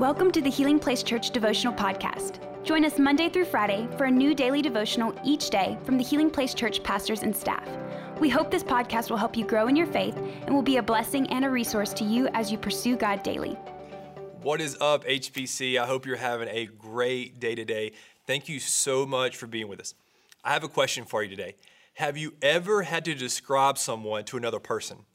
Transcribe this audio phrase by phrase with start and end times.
[0.00, 2.40] Welcome to the Healing Place Church Devotional Podcast.
[2.64, 6.30] Join us Monday through Friday for a new daily devotional each day from the Healing
[6.30, 7.64] Place Church pastors and staff.
[8.18, 10.82] We hope this podcast will help you grow in your faith and will be a
[10.82, 13.52] blessing and a resource to you as you pursue God daily.
[14.42, 15.78] What is up, HPC?
[15.78, 17.92] I hope you're having a great day today.
[18.26, 19.94] Thank you so much for being with us.
[20.42, 21.54] I have a question for you today.
[21.94, 25.06] Have you ever had to describe someone to another person?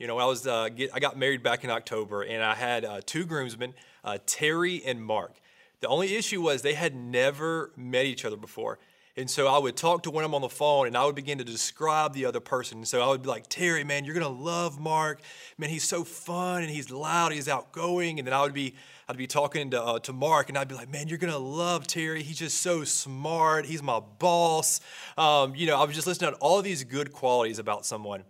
[0.00, 2.86] You know, I was uh, get, I got married back in October, and I had
[2.86, 5.34] uh, two groomsmen, uh, Terry and Mark.
[5.80, 8.78] The only issue was they had never met each other before.
[9.14, 11.16] And so I would talk to one of them on the phone and I would
[11.16, 12.78] begin to describe the other person.
[12.78, 15.20] And so I would be like, Terry, man, you're to love Mark.
[15.58, 18.18] Man, he's so fun and he's loud, he's outgoing.
[18.18, 18.76] And then I would be,
[19.08, 21.38] I'd be talking to, uh, to Mark and I'd be like, man, you're going to
[21.38, 22.22] love Terry.
[22.22, 23.66] He's just so smart.
[23.66, 24.80] He's my boss.
[25.18, 28.24] Um, you know, I was just listening to all these good qualities about someone.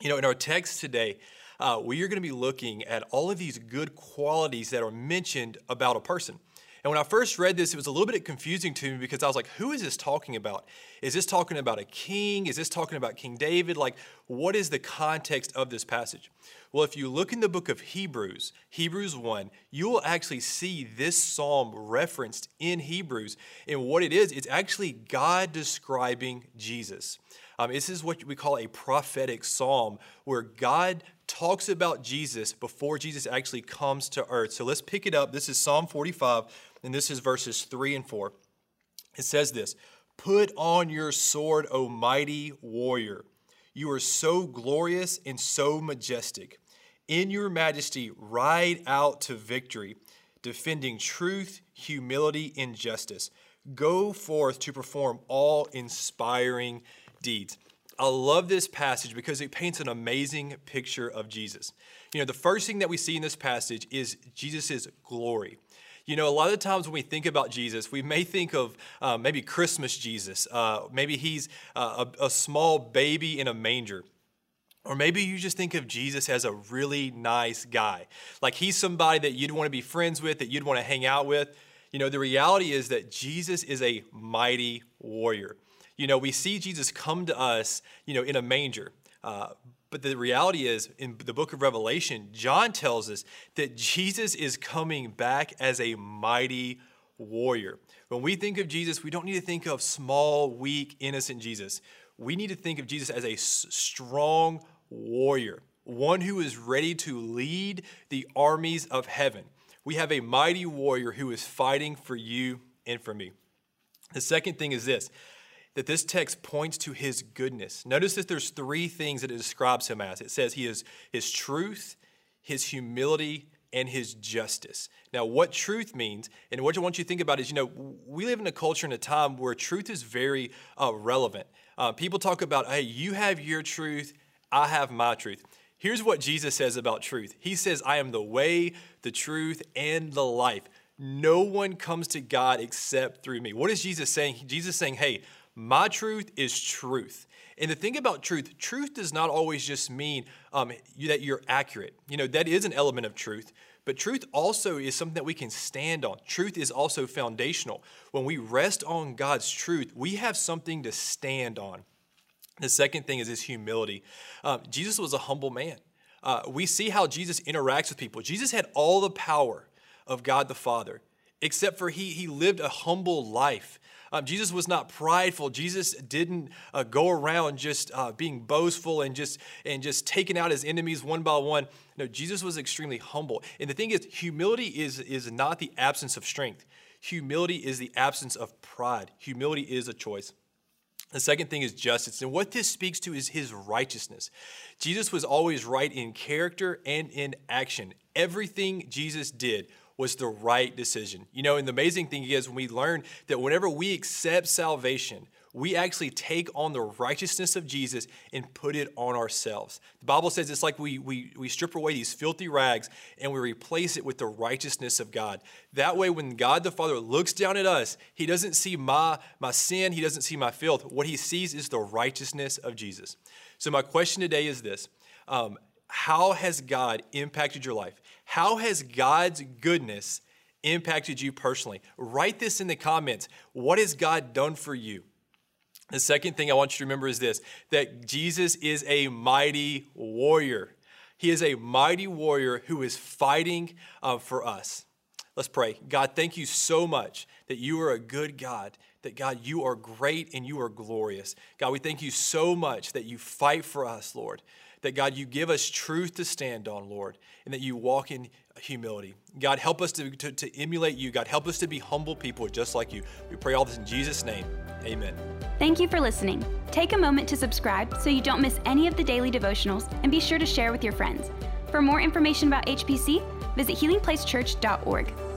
[0.00, 1.18] You know, in our text today,
[1.58, 4.92] uh, we are going to be looking at all of these good qualities that are
[4.92, 6.38] mentioned about a person.
[6.84, 9.22] And when I first read this, it was a little bit confusing to me because
[9.22, 10.64] I was like, who is this talking about?
[11.02, 12.46] Is this talking about a king?
[12.46, 13.76] Is this talking about King David?
[13.76, 16.30] Like, what is the context of this passage?
[16.72, 20.84] Well, if you look in the book of Hebrews, Hebrews 1, you will actually see
[20.84, 23.36] this psalm referenced in Hebrews.
[23.66, 27.18] And what it is, it's actually God describing Jesus.
[27.58, 32.98] Um, this is what we call a prophetic psalm, where God talks about Jesus before
[32.98, 34.52] Jesus actually comes to earth.
[34.52, 35.30] So let's pick it up.
[35.30, 36.44] This is Psalm 45,
[36.82, 38.32] and this is verses 3 and 4.
[39.16, 39.76] It says this
[40.16, 43.24] Put on your sword, O mighty warrior.
[43.74, 46.58] You are so glorious and so majestic.
[47.06, 49.96] In your majesty, ride out to victory,
[50.42, 53.30] defending truth, humility, and justice.
[53.74, 56.82] Go forth to perform all inspiring
[57.22, 57.56] deeds.
[57.98, 61.72] I love this passage because it paints an amazing picture of Jesus.
[62.14, 65.58] You know, the first thing that we see in this passage is Jesus' glory.
[66.06, 68.76] You know, a lot of times when we think about Jesus, we may think of
[69.02, 70.46] uh, maybe Christmas Jesus.
[70.50, 74.04] Uh, maybe he's uh, a, a small baby in a manger.
[74.84, 78.06] Or maybe you just think of Jesus as a really nice guy.
[78.40, 81.04] Like he's somebody that you'd want to be friends with, that you'd want to hang
[81.04, 81.54] out with.
[81.92, 85.56] You know, the reality is that Jesus is a mighty warrior.
[85.98, 88.92] You know, we see Jesus come to us, you know, in a manger.
[89.22, 89.48] Uh,
[89.90, 93.24] but the reality is, in the book of Revelation, John tells us
[93.56, 96.78] that Jesus is coming back as a mighty
[97.18, 97.78] warrior.
[98.08, 101.80] When we think of Jesus, we don't need to think of small, weak, innocent Jesus.
[102.16, 104.60] We need to think of Jesus as a strong
[104.90, 109.44] warrior, one who is ready to lead the armies of heaven.
[109.84, 113.32] We have a mighty warrior who is fighting for you and for me.
[114.12, 115.10] The second thing is this
[115.78, 117.86] that this text points to his goodness.
[117.86, 120.20] Notice that there's three things that it describes him as.
[120.20, 121.94] It says he is his truth,
[122.40, 124.88] his humility, and his justice.
[125.12, 127.70] Now, what truth means, and what I want you to think about is, you know,
[128.04, 131.46] we live in a culture and a time where truth is very uh, relevant.
[131.78, 134.14] Uh, people talk about, hey, you have your truth,
[134.50, 135.44] I have my truth.
[135.76, 138.72] Here's what Jesus says about truth He says, I am the way,
[139.02, 140.64] the truth, and the life.
[140.98, 143.52] No one comes to God except through me.
[143.52, 144.42] What is Jesus saying?
[144.48, 145.22] Jesus saying, hey,
[145.58, 147.26] my truth is truth.
[147.58, 150.70] And the thing about truth, truth does not always just mean um,
[151.06, 151.98] that you're accurate.
[152.08, 153.52] You know, that is an element of truth.
[153.84, 156.18] But truth also is something that we can stand on.
[156.28, 157.82] Truth is also foundational.
[158.12, 161.82] When we rest on God's truth, we have something to stand on.
[162.60, 164.04] The second thing is his humility.
[164.44, 165.78] Um, Jesus was a humble man.
[166.22, 168.22] Uh, we see how Jesus interacts with people.
[168.22, 169.68] Jesus had all the power
[170.06, 171.00] of God the Father,
[171.40, 173.78] except for he, he lived a humble life.
[174.10, 175.50] Um, Jesus was not prideful.
[175.50, 180.50] Jesus didn't uh, go around just uh, being boastful and just and just taking out
[180.50, 181.66] his enemies one by one.
[181.96, 183.42] No, Jesus was extremely humble.
[183.60, 186.64] And the thing is, humility is is not the absence of strength.
[187.00, 189.10] Humility is the absence of pride.
[189.18, 190.32] Humility is a choice.
[191.12, 192.20] The second thing is justice.
[192.20, 194.30] And what this speaks to is his righteousness.
[194.78, 197.94] Jesus was always right in character and in action.
[198.14, 199.68] Everything Jesus did
[199.98, 201.26] was the right decision.
[201.32, 205.26] You know, and the amazing thing is when we learn that whenever we accept salvation,
[205.52, 209.80] we actually take on the righteousness of Jesus and put it on ourselves.
[209.98, 212.88] The Bible says it's like we, we, we strip away these filthy rags
[213.20, 215.40] and we replace it with the righteousness of God.
[215.72, 219.50] That way, when God the Father looks down at us, He doesn't see my, my
[219.50, 220.84] sin, He doesn't see my filth.
[220.84, 223.16] What He sees is the righteousness of Jesus.
[223.58, 224.88] So, my question today is this
[225.26, 228.00] um, How has God impacted your life?
[228.24, 230.20] How has God's goodness
[230.62, 231.80] impacted you personally?
[231.96, 233.28] Write this in the comments.
[233.52, 235.02] What has God done for you?
[235.90, 237.40] The second thing I want you to remember is this
[237.70, 240.74] that Jesus is a mighty warrior.
[241.16, 244.84] He is a mighty warrior who is fighting uh, for us.
[245.34, 245.78] Let's pray.
[245.88, 249.74] God, thank you so much that you are a good God, that God, you are
[249.74, 251.34] great and you are glorious.
[251.58, 254.42] God, we thank you so much that you fight for us, Lord.
[254.82, 258.28] That God, you give us truth to stand on, Lord, and that you walk in
[258.60, 259.14] humility.
[259.38, 261.10] God, help us to, to, to emulate you.
[261.10, 263.02] God, help us to be humble people just like you.
[263.30, 264.46] We pray all this in Jesus' name.
[264.84, 265.14] Amen.
[265.58, 266.44] Thank you for listening.
[266.70, 270.12] Take a moment to subscribe so you don't miss any of the daily devotionals and
[270.12, 271.30] be sure to share with your friends.
[271.70, 273.22] For more information about HPC,
[273.56, 275.27] visit healingplacechurch.org.